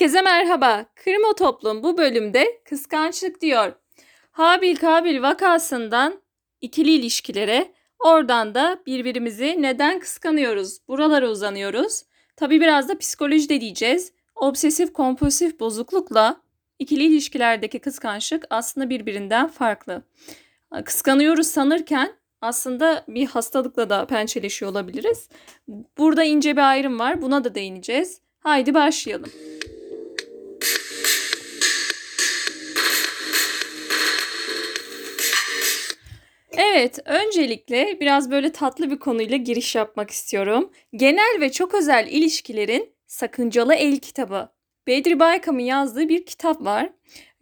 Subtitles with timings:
[0.00, 0.86] Herkese merhaba.
[0.96, 3.72] Krimo Toplum bu bölümde kıskançlık diyor.
[4.30, 6.22] Habil Kabil vakasından
[6.60, 12.02] ikili ilişkilere, oradan da birbirimizi neden kıskanıyoruz, buralara uzanıyoruz.
[12.36, 14.12] Tabi biraz da psikoloji de diyeceğiz.
[14.34, 16.40] Obsesif kompulsif bozuklukla
[16.78, 20.02] ikili ilişkilerdeki kıskançlık aslında birbirinden farklı.
[20.84, 25.28] Kıskanıyoruz sanırken aslında bir hastalıkla da pençeleşiyor olabiliriz.
[25.98, 27.22] Burada ince bir ayrım var.
[27.22, 28.20] Buna da değineceğiz.
[28.38, 29.30] Haydi başlayalım.
[36.56, 40.70] Evet, öncelikle biraz böyle tatlı bir konuyla giriş yapmak istiyorum.
[40.92, 44.48] Genel ve çok özel ilişkilerin sakıncalı el kitabı.
[44.86, 46.90] Bedri Baykam'ın yazdığı bir kitap var.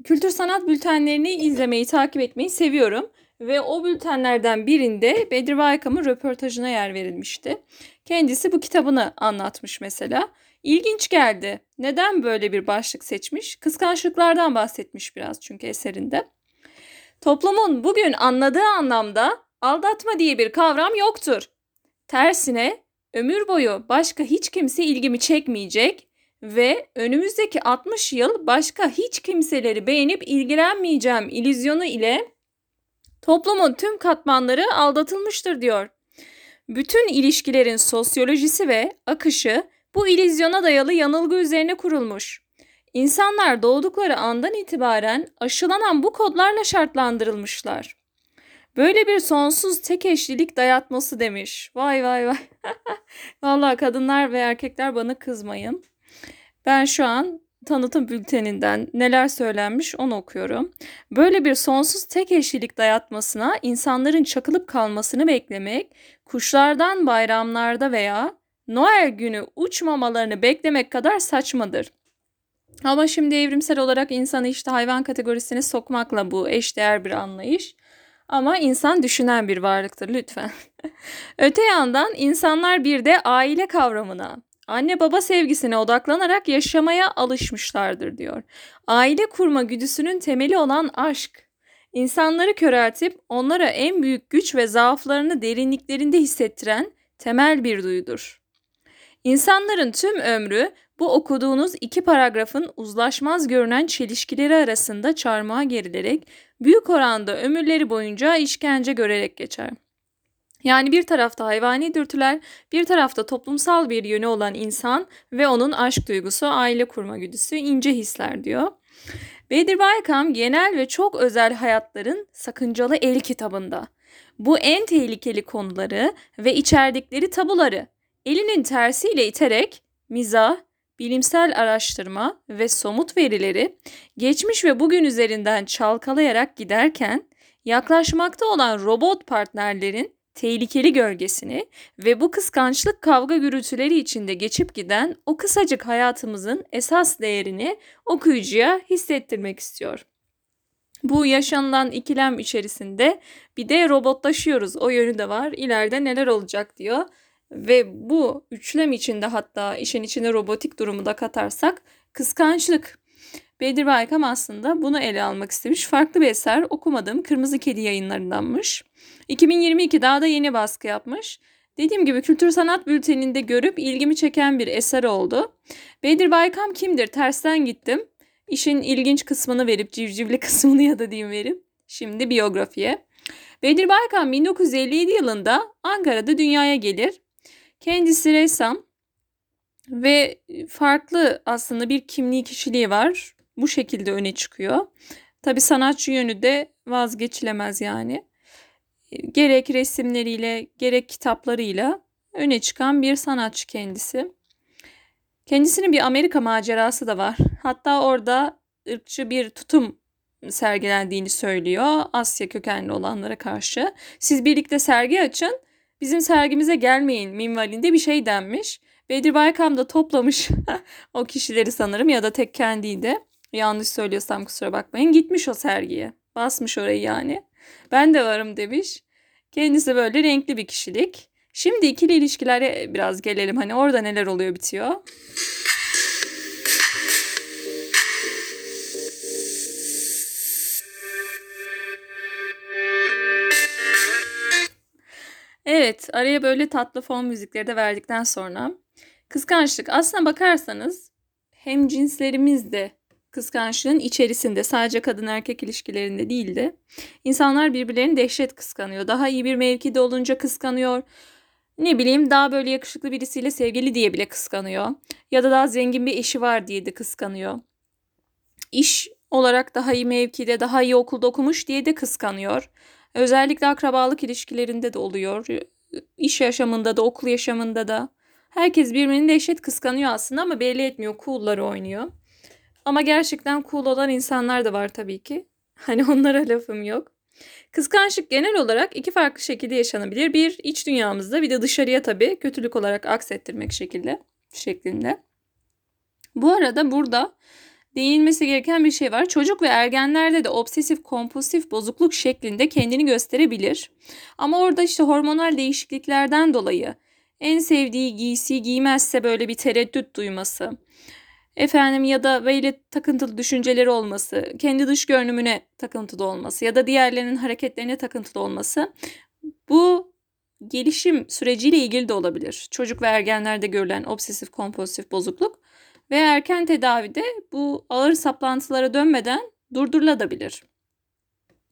[0.04, 3.10] Kültür sanat bültenlerini izlemeyi, takip etmeyi seviyorum.
[3.40, 7.62] Ve o bültenlerden birinde Bedri Baykam'ın röportajına yer verilmişti.
[8.04, 10.28] Kendisi bu kitabını anlatmış mesela.
[10.62, 11.60] İlginç geldi.
[11.78, 13.56] Neden böyle bir başlık seçmiş?
[13.56, 16.28] Kıskançlıklardan bahsetmiş biraz çünkü eserinde.
[17.20, 21.42] Toplumun bugün anladığı anlamda aldatma diye bir kavram yoktur.
[22.08, 22.82] Tersine
[23.14, 26.08] ömür boyu başka hiç kimse ilgimi çekmeyecek
[26.42, 32.32] ve önümüzdeki 60 yıl başka hiç kimseleri beğenip ilgilenmeyeceğim ilizyonu ile
[33.22, 35.88] toplumun tüm katmanları aldatılmıştır diyor.
[36.68, 39.62] Bütün ilişkilerin sosyolojisi ve akışı
[39.94, 42.47] bu ilizyona dayalı yanılgı üzerine kurulmuş.
[42.94, 47.96] İnsanlar doğdukları andan itibaren aşılanan bu kodlarla şartlandırılmışlar.
[48.76, 51.72] Böyle bir sonsuz tek eşlilik dayatması demiş.
[51.74, 52.36] Vay vay vay.
[53.42, 55.84] Vallahi kadınlar ve erkekler bana kızmayın.
[56.66, 60.72] Ben şu an tanıtım bülteninden neler söylenmiş onu okuyorum.
[61.10, 65.92] Böyle bir sonsuz tek eşlilik dayatmasına insanların çakılıp kalmasını beklemek,
[66.24, 68.34] kuşlardan bayramlarda veya
[68.68, 71.92] Noel günü uçmamalarını beklemek kadar saçmadır.
[72.84, 77.74] Ama şimdi evrimsel olarak insanı işte hayvan kategorisine sokmakla bu eşdeğer bir anlayış.
[78.28, 80.50] Ama insan düşünen bir varlıktır lütfen.
[81.38, 84.36] Öte yandan insanlar bir de aile kavramına,
[84.66, 88.42] anne baba sevgisine odaklanarak yaşamaya alışmışlardır diyor.
[88.86, 91.48] Aile kurma güdüsünün temeli olan aşk.
[91.92, 98.42] İnsanları köreltip onlara en büyük güç ve zaaflarını derinliklerinde hissettiren temel bir duyudur.
[99.24, 106.28] İnsanların tüm ömrü bu okuduğunuz iki paragrafın uzlaşmaz görünen çelişkileri arasında çarmıha gerilerek
[106.60, 109.70] büyük oranda ömürleri boyunca işkence görerek geçer.
[110.64, 112.40] Yani bir tarafta hayvani dürtüler,
[112.72, 117.90] bir tarafta toplumsal bir yönü olan insan ve onun aşk duygusu, aile kurma güdüsü, ince
[117.92, 118.72] hisler diyor.
[119.50, 123.86] Bedir Baykam genel ve çok özel hayatların sakıncalı el kitabında.
[124.38, 127.86] Bu en tehlikeli konuları ve içerdikleri tabuları
[128.26, 130.56] elinin tersiyle iterek mizah,
[130.98, 133.76] bilimsel araştırma ve somut verileri
[134.18, 137.24] geçmiş ve bugün üzerinden çalkalayarak giderken
[137.64, 145.36] yaklaşmakta olan robot partnerlerin tehlikeli gölgesini ve bu kıskançlık kavga gürültüleri içinde geçip giden o
[145.36, 150.06] kısacık hayatımızın esas değerini okuyucuya hissettirmek istiyor.
[151.02, 153.20] Bu yaşanılan ikilem içerisinde
[153.56, 154.76] bir de robotlaşıyoruz.
[154.76, 155.52] O yönü de var.
[155.56, 157.06] İleride neler olacak diyor.
[157.52, 161.82] Ve bu üçlem içinde hatta işin içine robotik durumu da katarsak
[162.12, 162.98] kıskançlık.
[163.60, 165.86] Bedir Baykam aslında bunu ele almak istemiş.
[165.86, 167.22] Farklı bir eser okumadım.
[167.22, 168.84] Kırmızı Kedi yayınlarındanmış.
[169.28, 171.40] 2022 daha da yeni baskı yapmış.
[171.78, 175.52] Dediğim gibi kültür sanat bülteninde görüp ilgimi çeken bir eser oldu.
[176.02, 177.06] Bedir Baykam kimdir?
[177.06, 178.08] Tersten gittim.
[178.48, 183.06] İşin ilginç kısmını verip civcivli kısmını ya da diyeyim verip şimdi biyografiye.
[183.62, 187.20] Bedir Baykam 1957 yılında Ankara'da dünyaya gelir.
[187.80, 188.82] Kendisi ressam
[189.88, 193.34] ve farklı aslında bir kimliği kişiliği var.
[193.56, 194.86] Bu şekilde öne çıkıyor.
[195.42, 198.24] Tabi sanatçı yönü de vazgeçilemez yani.
[199.32, 204.32] Gerek resimleriyle gerek kitaplarıyla öne çıkan bir sanatçı kendisi.
[205.46, 207.36] Kendisinin bir Amerika macerası da var.
[207.62, 209.98] Hatta orada ırkçı bir tutum
[210.48, 213.94] sergilendiğini söylüyor Asya kökenli olanlara karşı.
[214.18, 215.60] Siz birlikte sergi açın
[216.00, 218.80] bizim sergimize gelmeyin minvalinde bir şey denmiş.
[219.08, 220.48] Bedir Baykam da toplamış
[221.14, 223.14] o kişileri sanırım ya da tek kendiydi.
[223.52, 225.12] Yanlış söylüyorsam kusura bakmayın.
[225.12, 226.12] Gitmiş o sergiye.
[226.34, 227.42] Basmış orayı yani.
[227.92, 229.02] Ben de varım demiş.
[229.52, 231.28] Kendisi böyle renkli bir kişilik.
[231.52, 233.56] Şimdi ikili ilişkilere biraz gelelim.
[233.56, 234.94] Hani orada neler oluyor bitiyor.
[245.68, 248.72] Evet, araya böyle tatlı fon müzikleri de verdikten sonra
[249.28, 251.10] kıskançlık aslına bakarsanız
[251.50, 252.90] hem cinslerimiz de
[253.30, 256.76] kıskançlığın içerisinde sadece kadın erkek ilişkilerinde değil de
[257.24, 259.06] insanlar birbirlerini dehşet kıskanıyor.
[259.08, 261.02] Daha iyi bir mevkide olunca kıskanıyor.
[261.78, 264.88] Ne bileyim daha böyle yakışıklı birisiyle sevgili diye bile kıskanıyor.
[265.30, 267.58] Ya da daha zengin bir eşi var diye de kıskanıyor.
[268.72, 272.70] İş olarak daha iyi mevkide, daha iyi okulda okumuş diye de kıskanıyor.
[273.14, 275.46] Özellikle akrabalık ilişkilerinde de oluyor.
[276.16, 278.08] İş yaşamında da, okul yaşamında da.
[278.50, 281.14] Herkes birbirini dehşet kıskanıyor aslında ama belli etmiyor.
[281.24, 282.12] Cool'ları oynuyor.
[282.84, 285.48] Ama gerçekten cool olan insanlar da var tabii ki.
[285.78, 287.12] Hani onlara lafım yok.
[287.72, 290.32] Kıskançlık genel olarak iki farklı şekilde yaşanabilir.
[290.32, 295.22] Bir iç dünyamızda bir de dışarıya tabii kötülük olarak aksettirmek şekilde şeklinde.
[296.34, 297.34] Bu arada burada
[297.96, 299.26] değinmesi gereken bir şey var.
[299.26, 303.90] Çocuk ve ergenlerde de obsesif kompulsif bozukluk şeklinde kendini gösterebilir.
[304.38, 306.94] Ama orada işte hormonal değişikliklerden dolayı
[307.40, 310.70] en sevdiği giysi giymezse böyle bir tereddüt duyması.
[311.56, 317.36] Efendim ya da böyle takıntılı düşünceleri olması, kendi dış görünümüne takıntılı olması ya da diğerlerinin
[317.36, 318.92] hareketlerine takıntılı olması
[319.68, 320.12] bu
[320.68, 322.68] gelişim süreciyle ilgili de olabilir.
[322.70, 325.57] Çocuk ve ergenlerde görülen obsesif kompulsif bozukluk
[326.10, 329.40] ve erken tedavide bu ağır saplantılara dönmeden
[329.74, 330.62] durdurulabilir.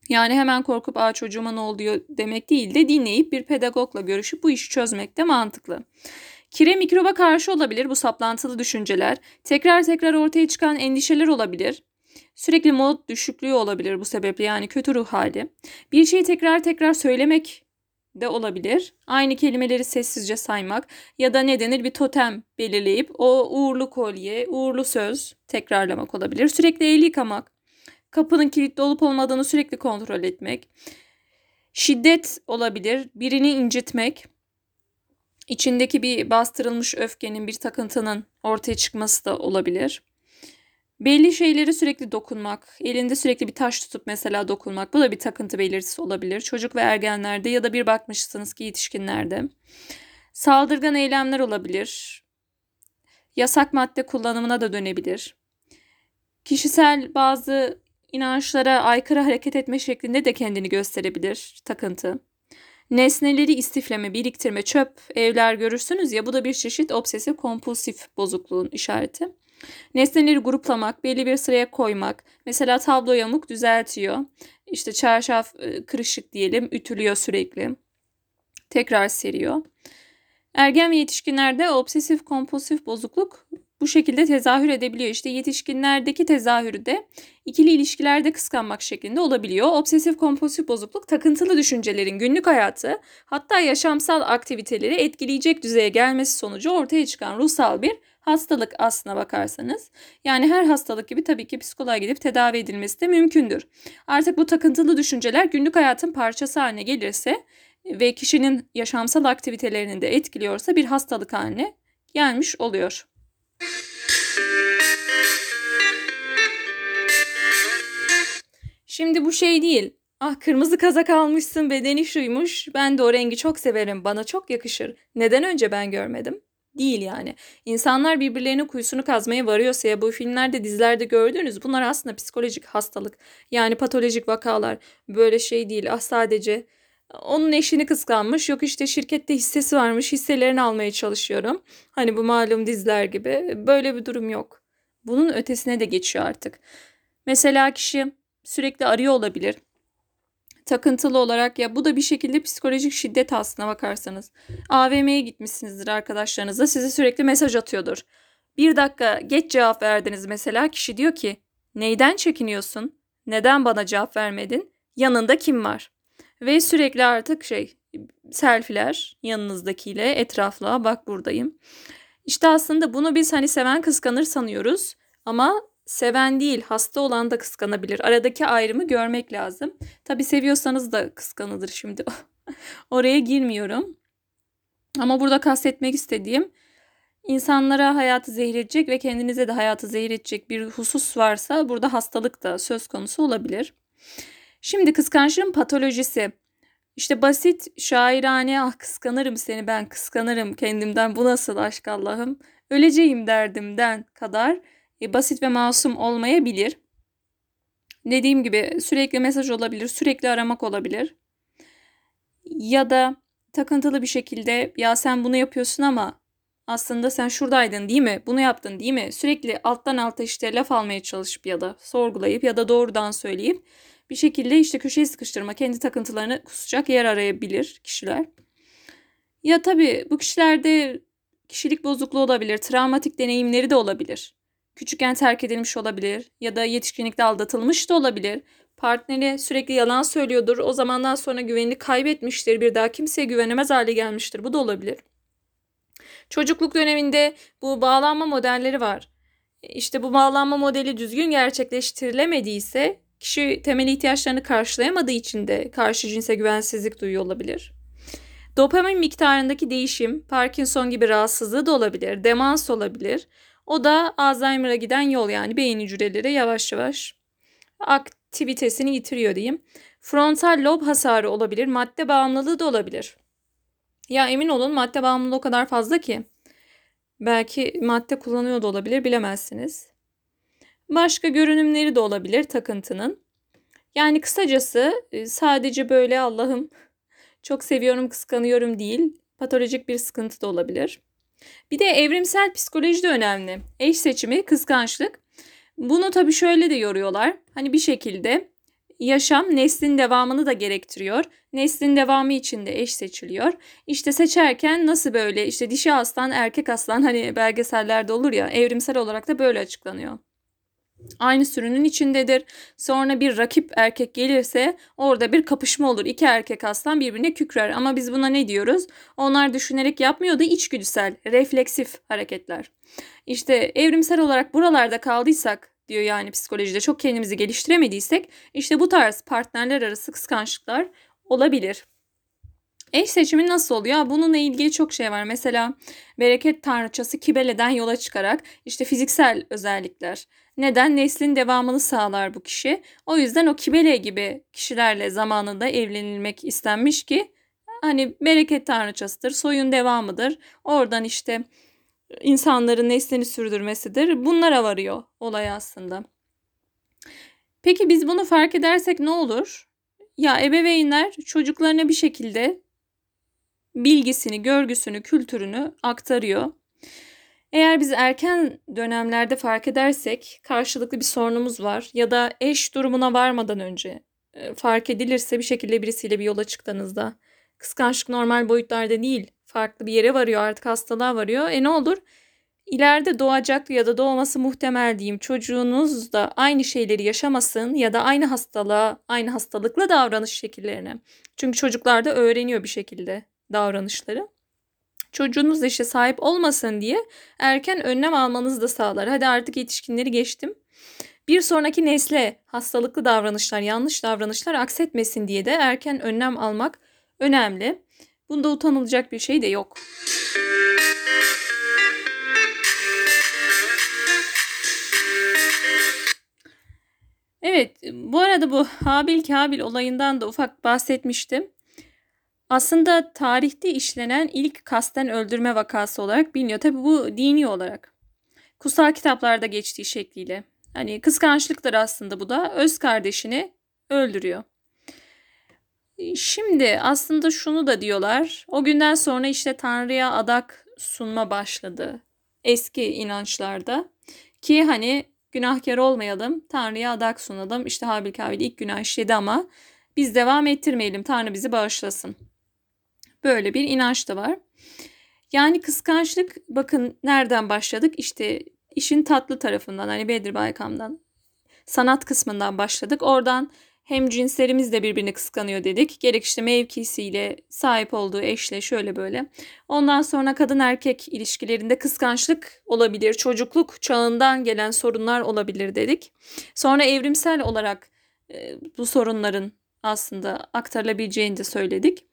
[0.09, 4.51] Yani hemen korkup aa çocuğuma ne oluyor demek değil de dinleyip bir pedagogla görüşüp bu
[4.51, 5.85] işi çözmek de mantıklı.
[6.51, 9.17] Kire mikroba karşı olabilir bu saplantılı düşünceler.
[9.45, 11.83] Tekrar tekrar ortaya çıkan endişeler olabilir.
[12.35, 15.49] Sürekli mod düşüklüğü olabilir bu sebeple yani kötü ruh hali.
[15.93, 17.66] Bir şeyi tekrar tekrar söylemek
[18.21, 18.95] de olabilir.
[19.07, 24.85] Aynı kelimeleri sessizce saymak ya da ne denir bir totem belirleyip o uğurlu kolye, uğurlu
[24.85, 26.49] söz tekrarlamak olabilir.
[26.49, 27.53] Sürekli el yıkamak,
[28.11, 30.69] kapının kilitli olup olmadığını sürekli kontrol etmek.
[31.73, 34.27] Şiddet olabilir, birini incitmek,
[35.49, 40.03] içindeki bir bastırılmış öfkenin, bir takıntının ortaya çıkması da olabilir.
[41.01, 45.59] Belli şeyleri sürekli dokunmak, elinde sürekli bir taş tutup mesela dokunmak bu da bir takıntı
[45.59, 46.41] belirtisi olabilir.
[46.41, 49.43] Çocuk ve ergenlerde ya da bir bakmışsınız ki yetişkinlerde.
[50.33, 52.23] Saldırgan eylemler olabilir.
[53.37, 55.37] Yasak madde kullanımına da dönebilir.
[56.45, 57.81] Kişisel bazı
[58.13, 62.19] inançlara aykırı hareket etme şeklinde de kendini gösterebilir takıntı.
[62.91, 69.29] Nesneleri istifleme, biriktirme, çöp, evler görürsünüz ya bu da bir çeşit obsesif kompulsif bozukluğun işareti.
[69.95, 72.25] Nesneleri gruplamak, belli bir sıraya koymak.
[72.47, 74.19] Mesela tablo yamuk düzeltiyor.
[74.67, 77.77] İşte çarşaf e, kırışık diyelim, ütülüyor sürekli.
[78.71, 79.63] Tekrar seriyor.
[80.55, 83.47] Ergen ve yetişkinlerde obsesif kompulsif bozukluk
[83.81, 85.11] bu şekilde tezahür edebiliyor.
[85.11, 87.07] İşte yetişkinlerdeki tezahürü de
[87.45, 89.69] ikili ilişkilerde kıskanmak şeklinde olabiliyor.
[89.73, 97.07] Obsesif kompulsif bozukluk takıntılı düşüncelerin günlük hayatı hatta yaşamsal aktiviteleri etkileyecek düzeye gelmesi sonucu ortaya
[97.07, 97.93] çıkan ruhsal bir
[98.27, 99.91] hastalık aslına bakarsanız.
[100.25, 103.67] Yani her hastalık gibi tabii ki psikoloğa gidip tedavi edilmesi de mümkündür.
[104.07, 107.45] Artık bu takıntılı düşünceler günlük hayatın parçası haline gelirse
[107.85, 111.75] ve kişinin yaşamsal aktivitelerini de etkiliyorsa bir hastalık haline
[112.15, 113.07] gelmiş oluyor.
[118.87, 119.97] Şimdi bu şey değil.
[120.21, 122.69] Ah kırmızı kazak almışsın bedeni şuymuş.
[122.75, 124.05] Ben de o rengi çok severim.
[124.05, 124.97] Bana çok yakışır.
[125.15, 126.41] Neden önce ben görmedim?
[126.79, 127.35] Değil yani.
[127.65, 133.19] İnsanlar birbirlerinin kuyusunu kazmaya varıyorsa ya bu filmlerde dizilerde gördüğünüz bunlar aslında psikolojik hastalık.
[133.51, 134.79] Yani patolojik vakalar.
[135.09, 135.93] Böyle şey değil.
[135.93, 136.67] Ah sadece
[137.23, 138.49] onun eşini kıskanmış.
[138.49, 140.13] Yok işte şirkette hissesi varmış.
[140.13, 141.63] Hisselerini almaya çalışıyorum.
[141.91, 143.55] Hani bu malum diziler gibi.
[143.67, 144.63] Böyle bir durum yok.
[145.05, 146.59] Bunun ötesine de geçiyor artık.
[147.27, 148.13] Mesela kişi
[148.45, 149.57] sürekli arıyor olabilir.
[150.67, 154.31] Takıntılı olarak ya bu da bir şekilde psikolojik şiddet aslına bakarsanız.
[154.69, 157.99] AVM'ye gitmişsinizdir arkadaşlarınızla size sürekli mesaj atıyordur.
[158.57, 161.37] Bir dakika geç cevap verdiniz mesela kişi diyor ki
[161.75, 162.99] neyden çekiniyorsun?
[163.27, 164.73] Neden bana cevap vermedin?
[164.97, 165.91] Yanında kim var?
[166.43, 167.77] Ve sürekli artık şey
[168.31, 171.59] selfiler yanınızdakiyle etrafla bak buradayım.
[172.25, 174.95] İşte aslında bunu biz hani seven kıskanır sanıyoruz
[175.25, 178.01] ama seven değil hasta olan da kıskanabilir.
[178.01, 179.75] Aradaki ayrımı görmek lazım.
[180.05, 182.05] Tabi seviyorsanız da kıskanılır şimdi.
[182.91, 183.97] Oraya girmiyorum.
[184.99, 186.53] Ama burada kastetmek istediğim
[187.29, 192.43] insanlara hayatı zehir edecek ve kendinize de hayatı zehir edecek bir husus varsa burada hastalık
[192.43, 193.75] da söz konusu olabilir.
[194.61, 196.33] Şimdi kıskançlığın patolojisi.
[196.97, 202.39] İşte basit, şairane, ah kıskanırım seni ben kıskanırım kendimden bu nasıl aşk Allah'ım,
[202.71, 204.61] öleceğim derdimden kadar
[205.01, 206.79] basit ve masum olmayabilir.
[208.07, 211.17] Dediğim gibi sürekli mesaj olabilir, sürekli aramak olabilir.
[212.45, 213.17] Ya da
[213.53, 216.21] takıntılı bir şekilde ya sen bunu yapıyorsun ama
[216.67, 218.23] aslında sen şuradaydın değil mi?
[218.27, 219.13] Bunu yaptın değil mi?
[219.13, 223.67] Sürekli alttan alta işte laf almaya çalışıp ya da sorgulayıp ya da doğrudan söyleyip
[224.11, 228.27] bir şekilde işte köşeye sıkıştırma, kendi takıntılarını kusacak yer arayabilir kişiler.
[229.43, 231.01] Ya tabii bu kişilerde
[231.49, 234.36] kişilik bozukluğu olabilir, travmatik deneyimleri de olabilir.
[234.77, 238.43] Küçükken terk edilmiş olabilir ya da yetişkinlikte aldatılmış da olabilir.
[238.77, 240.59] Partneri sürekli yalan söylüyordur.
[240.59, 242.61] O zamandan sonra güvenini kaybetmiştir.
[242.61, 244.45] Bir daha kimseye güvenemez hale gelmiştir.
[244.45, 244.99] Bu da olabilir.
[246.31, 249.09] Çocukluk döneminde bu bağlanma modelleri var.
[249.63, 257.01] İşte bu bağlanma modeli düzgün gerçekleştirilemediyse kişi temel ihtiyaçlarını karşılayamadığı için de karşı cinse güvensizlik
[257.01, 257.73] duyuyor olabilir.
[258.57, 263.29] Dopamin miktarındaki değişim Parkinson gibi rahatsızlığı da olabilir, demans olabilir.
[263.67, 267.17] O da Alzheimer'a giden yol yani beyin hücreleri yavaş yavaş
[267.81, 269.63] aktivitesini yitiriyor diyeyim.
[270.01, 273.17] Frontal lob hasarı olabilir, madde bağımlılığı da olabilir.
[274.09, 276.23] Ya emin olun madde bağımlılığı o kadar fazla ki.
[277.21, 279.89] Belki madde kullanıyor da olabilir bilemezsiniz.
[280.89, 283.21] Başka görünümleri de olabilir takıntının.
[283.95, 286.71] Yani kısacası e, sadece böyle Allah'ım
[287.43, 291.01] çok seviyorum kıskanıyorum değil patolojik bir sıkıntı da olabilir.
[291.71, 293.59] Bir de evrimsel psikoloji de önemli.
[293.81, 295.21] Eş seçimi, kıskançlık.
[295.79, 297.37] Bunu tabii şöyle de yoruyorlar.
[297.55, 298.49] Hani bir şekilde
[299.01, 301.25] yaşam neslin devamını da gerektiriyor.
[301.53, 303.53] Neslin devamı için de eş seçiliyor.
[303.87, 309.29] İşte seçerken nasıl böyle işte dişi aslan erkek aslan hani belgesellerde olur ya evrimsel olarak
[309.29, 310.19] da böyle açıklanıyor.
[311.19, 312.45] Aynı sürünün içindedir.
[312.77, 316.07] Sonra bir rakip erkek gelirse orada bir kapışma olur.
[316.07, 317.71] İki erkek aslan birbirine kükrer.
[317.71, 318.87] Ama biz buna ne diyoruz?
[319.17, 322.71] Onlar düşünerek yapmıyordu içgüdüsel, refleksif hareketler.
[323.27, 329.83] İşte evrimsel olarak buralarda kaldıysak diyor yani psikolojide çok kendimizi geliştiremediysek işte bu tarz partnerler
[329.83, 330.89] arası kıskançlıklar
[331.25, 331.85] olabilir.
[332.93, 334.11] Eş seçimi nasıl oluyor?
[334.11, 335.25] Bununla ilgili çok şey var.
[335.25, 335.75] Mesela
[336.19, 340.27] bereket tanrıçası Kibele'den yola çıkarak işte fiziksel özellikler.
[340.57, 340.97] Neden?
[340.97, 342.83] Neslin devamını sağlar bu kişi.
[343.07, 347.33] O yüzden o Kibele gibi kişilerle zamanında evlenilmek istenmiş ki
[347.83, 350.39] hani bereket tanrıçasıdır, soyun devamıdır.
[350.65, 351.45] Oradan işte
[352.21, 354.25] insanların neslini sürdürmesidir.
[354.27, 356.05] Bunlara varıyor olay aslında.
[357.63, 359.69] Peki biz bunu fark edersek ne olur?
[360.17, 362.61] Ya ebeveynler çocuklarına bir şekilde
[363.77, 366.53] bilgisini, görgüsünü, kültürünü aktarıyor.
[367.53, 373.61] Eğer biz erken dönemlerde fark edersek karşılıklı bir sorunumuz var ya da eş durumuna varmadan
[373.61, 374.03] önce
[374.35, 377.13] e, fark edilirse bir şekilde birisiyle bir yola çıktığınızda
[377.59, 381.49] kıskançlık normal boyutlarda değil farklı bir yere varıyor artık hastalığa varıyor.
[381.51, 381.97] E ne olur?
[382.67, 388.27] İleride doğacak ya da doğması muhtemel diyeyim çocuğunuz da aynı şeyleri yaşamasın ya da aynı
[388.27, 390.97] hastalığa, aynı hastalıkla davranış şekillerini.
[391.37, 394.29] Çünkü çocuklar da öğreniyor bir şekilde davranışları.
[395.13, 396.99] Çocuğunuz da işte sahip olmasın diye
[397.39, 399.09] erken önlem almanızı da sağlar.
[399.09, 400.55] Hadi artık yetişkinleri geçtim.
[401.29, 406.79] Bir sonraki nesle hastalıklı davranışlar, yanlış davranışlar aksetmesin diye de erken önlem almak
[407.21, 407.83] önemli.
[408.29, 409.77] Bunda utanılacak bir şey de yok.
[417.43, 421.51] Evet, bu arada bu Habil Kabil olayından da ufak bahsetmiştim.
[422.51, 426.59] Aslında tarihte işlenen ilk kasten öldürme vakası olarak biliniyor.
[426.59, 427.95] Tabi bu dini olarak.
[428.59, 430.45] Kutsal kitaplarda geçtiği şekliyle.
[430.75, 432.53] Hani kıskançlıktır aslında bu da.
[432.53, 433.53] Öz kardeşini
[433.91, 434.43] öldürüyor.
[436.17, 438.45] Şimdi aslında şunu da diyorlar.
[438.49, 442.01] O günden sonra işte Tanrı'ya adak sunma başladı.
[442.45, 443.89] Eski inançlarda.
[444.43, 446.41] Ki hani günahkar olmayalım.
[446.49, 447.67] Tanrı'ya adak sunalım.
[447.67, 449.47] İşte Habil Kabil ilk günah işledi ama
[449.97, 451.03] biz devam ettirmeyelim.
[451.03, 452.17] Tanrı bizi bağışlasın.
[453.25, 454.39] Böyle bir inanç da var.
[455.33, 457.95] Yani kıskançlık bakın nereden başladık?
[457.97, 458.43] İşte
[458.75, 461.01] işin tatlı tarafından hani Bedir Baykam'dan
[461.67, 463.03] sanat kısmından başladık.
[463.03, 463.51] Oradan
[463.85, 466.01] hem cinslerimiz de birbirini kıskanıyor dedik.
[466.01, 469.27] Gerek işte mevkisiyle sahip olduğu eşle şöyle böyle.
[469.69, 473.15] Ondan sonra kadın erkek ilişkilerinde kıskançlık olabilir.
[473.15, 476.13] Çocukluk çağından gelen sorunlar olabilir dedik.
[476.55, 477.91] Sonra evrimsel olarak
[478.31, 482.05] e, bu sorunların aslında aktarılabileceğini de söyledik.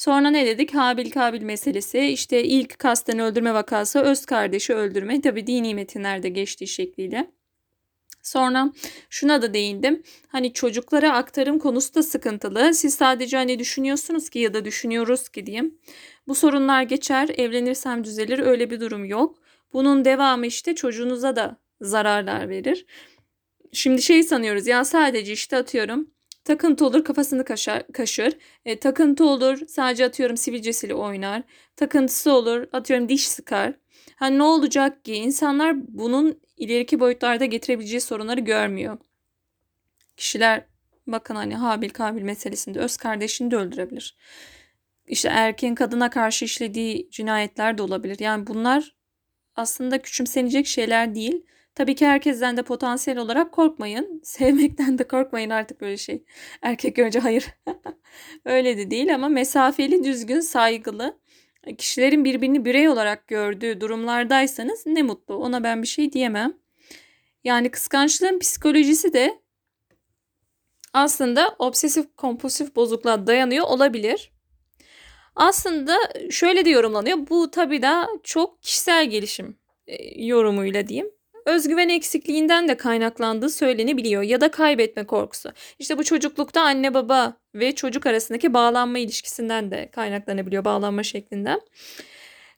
[0.00, 0.74] Sonra ne dedik?
[0.74, 2.00] Habil Kabil meselesi.
[2.00, 5.20] İşte ilk kasten öldürme vakası öz kardeşi öldürme.
[5.20, 7.30] Tabi dini metinlerde geçtiği şekliyle.
[8.22, 8.72] Sonra
[9.10, 10.02] şuna da değindim.
[10.28, 12.74] Hani çocuklara aktarım konusu da sıkıntılı.
[12.74, 15.78] Siz sadece hani düşünüyorsunuz ki ya da düşünüyoruz ki diyeyim.
[16.28, 19.38] Bu sorunlar geçer, evlenirsem düzelir öyle bir durum yok.
[19.72, 22.86] Bunun devamı işte çocuğunuza da zararlar verir.
[23.72, 26.10] Şimdi şey sanıyoruz ya sadece işte atıyorum
[26.50, 28.38] Takıntı olur kafasını kaşar, kaşır.
[28.64, 31.42] E, takıntı olur sadece atıyorum sivilcesiyle oynar.
[31.76, 33.74] Takıntısı olur atıyorum diş sıkar.
[34.16, 38.98] Ha ne olacak ki insanlar bunun ileriki boyutlarda getirebileceği sorunları görmüyor.
[40.16, 40.64] Kişiler
[41.06, 44.16] bakın hani Habil Kabil meselesinde öz kardeşini de öldürebilir.
[45.06, 48.18] İşte erkeğin kadına karşı işlediği cinayetler de olabilir.
[48.18, 48.94] Yani bunlar
[49.56, 51.46] aslında küçümsenecek şeyler değil.
[51.74, 54.20] Tabii ki herkesten de potansiyel olarak korkmayın.
[54.24, 56.24] Sevmekten de korkmayın artık böyle şey.
[56.62, 57.46] Erkek önce hayır.
[58.44, 61.20] Öyle de değil ama mesafeli, düzgün, saygılı
[61.78, 65.34] kişilerin birbirini birey olarak gördüğü durumlardaysanız ne mutlu.
[65.34, 66.54] Ona ben bir şey diyemem.
[67.44, 69.40] Yani kıskançlığın psikolojisi de
[70.92, 74.32] aslında obsesif kompulsif bozukluğa dayanıyor olabilir.
[75.36, 75.96] Aslında
[76.30, 77.18] şöyle de yorumlanıyor.
[77.30, 81.10] Bu tabii da çok kişisel gelişim e, yorumuyla diyeyim.
[81.46, 85.52] Özgüven eksikliğinden de kaynaklandığı söylenebiliyor ya da kaybetme korkusu.
[85.78, 91.60] İşte bu çocuklukta anne baba ve çocuk arasındaki bağlanma ilişkisinden de kaynaklanabiliyor bağlanma şeklinden.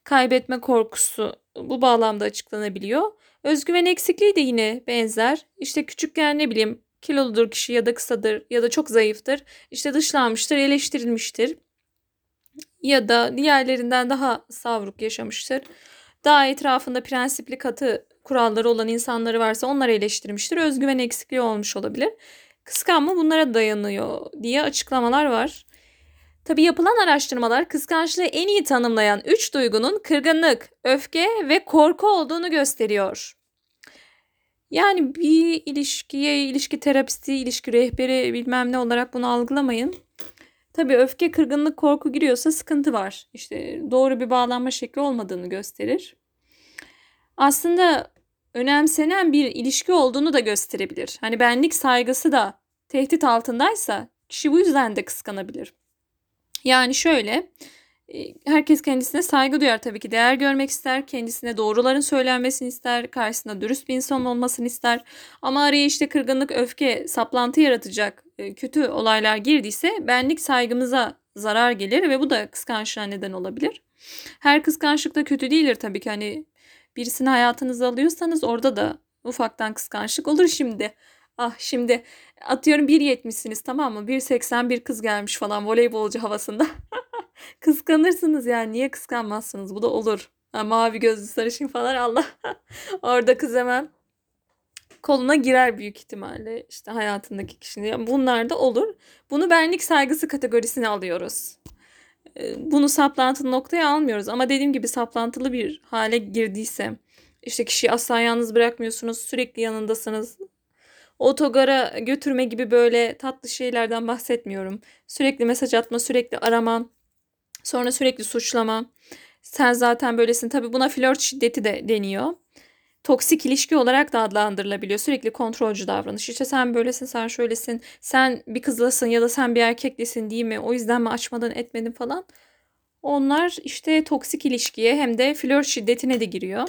[0.04, 3.12] Kaybetme korkusu bu bağlamda açıklanabiliyor.
[3.44, 5.46] Özgüven eksikliği de yine benzer.
[5.58, 9.44] İşte küçükken ne bileyim kiloludur kişi ya da kısadır ya da çok zayıftır.
[9.70, 11.58] İşte dışlanmıştır, eleştirilmiştir.
[12.82, 15.62] Ya da diğerlerinden daha savruk yaşamıştır.
[16.24, 20.56] Daha etrafında prensipli katı kuralları olan insanları varsa onları eleştirmiştir.
[20.56, 22.10] Özgüven eksikliği olmuş olabilir.
[22.64, 25.66] Kıskanma bunlara dayanıyor diye açıklamalar var.
[26.44, 33.34] Tabi yapılan araştırmalar kıskançlığı en iyi tanımlayan üç duygunun kırgınlık, öfke ve korku olduğunu gösteriyor.
[34.70, 39.94] Yani bir ilişkiye ilişki terapisti, ilişki rehberi bilmem ne olarak bunu algılamayın.
[40.72, 43.26] Tabii öfke, kırgınlık, korku giriyorsa sıkıntı var.
[43.32, 46.16] İşte doğru bir bağlanma şekli olmadığını gösterir.
[47.36, 48.10] Aslında
[48.54, 51.18] önemsenen bir ilişki olduğunu da gösterebilir.
[51.20, 55.74] Hani benlik saygısı da tehdit altındaysa kişi bu yüzden de kıskanabilir.
[56.64, 57.50] Yani şöyle
[58.14, 60.10] e, herkes kendisine saygı duyar tabii ki.
[60.10, 61.06] Değer görmek ister.
[61.06, 63.10] Kendisine doğruların söylenmesini ister.
[63.10, 65.04] Karşısında dürüst bir insan olmasını ister.
[65.42, 72.10] Ama araya işte kırgınlık, öfke, saplantı yaratacak e, kötü olaylar girdiyse benlik saygımıza zarar gelir
[72.10, 73.82] ve bu da kıskançlığa neden olabilir.
[74.40, 76.10] Her kıskançlık da kötü değildir tabii ki.
[76.10, 76.44] Hani
[76.96, 80.94] birisini hayatınıza alıyorsanız orada da ufaktan kıskançlık olur şimdi.
[81.38, 82.04] Ah şimdi
[82.40, 84.00] atıyorum 1.70'siniz tamam mı?
[84.00, 86.66] 1.80 bir kız gelmiş falan voleybolcu havasında.
[87.60, 90.30] Kıskanırsınız yani niye kıskanmazsınız bu da olur.
[90.52, 92.24] Ha, mavi gözlü sarışın falan Allah.
[93.02, 93.90] Orada kız hemen
[95.02, 98.06] koluna girer büyük ihtimalle işte hayatındaki kişinin.
[98.06, 98.94] Bunlar da olur.
[99.30, 101.56] Bunu benlik saygısı kategorisine alıyoruz.
[102.40, 104.28] Ee, bunu saplantılı noktaya almıyoruz.
[104.28, 106.98] Ama dediğim gibi saplantılı bir hale girdiyse
[107.42, 110.38] işte kişiyi asla yalnız bırakmıyorsunuz sürekli yanındasınız.
[111.18, 114.80] Otogara götürme gibi böyle tatlı şeylerden bahsetmiyorum.
[115.06, 116.90] Sürekli mesaj atma sürekli arama
[117.64, 118.90] sonra sürekli suçlama.
[119.42, 120.48] Sen zaten böylesin.
[120.48, 122.34] Tabi buna flört şiddeti de deniyor
[123.04, 124.98] toksik ilişki olarak da adlandırılabiliyor.
[124.98, 126.28] Sürekli kontrolcü davranış.
[126.28, 130.60] İşte sen böylesin, sen şöylesin, sen bir kızlasın ya da sen bir erkeklisin değil mi?
[130.60, 132.24] O yüzden mi açmadın etmedin falan.
[133.02, 136.68] Onlar işte toksik ilişkiye hem de flört şiddetine de giriyor.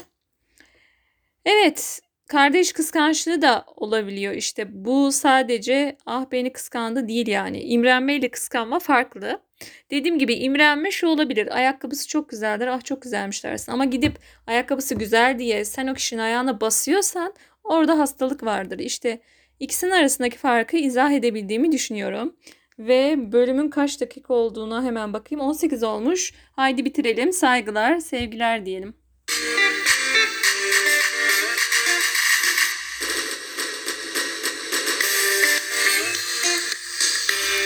[1.45, 4.33] Evet, kardeş kıskançlığı da olabiliyor.
[4.33, 7.61] İşte bu sadece ah beni kıskandı değil yani.
[7.61, 9.41] İmrenme ile kıskanma farklı.
[9.91, 11.55] Dediğim gibi imrenme şu olabilir.
[11.57, 12.67] Ayakkabısı çok güzeldir.
[12.67, 13.71] Ah çok güzelmiş dersin.
[13.71, 17.33] Ama gidip ayakkabısı güzel diye sen o kişinin ayağına basıyorsan
[17.63, 18.79] orada hastalık vardır.
[18.79, 19.21] İşte
[19.59, 22.35] ikisinin arasındaki farkı izah edebildiğimi düşünüyorum.
[22.79, 25.45] Ve bölümün kaç dakika olduğuna hemen bakayım.
[25.45, 26.33] 18 olmuş.
[26.51, 27.33] Haydi bitirelim.
[27.33, 28.93] Saygılar, sevgiler diyelim.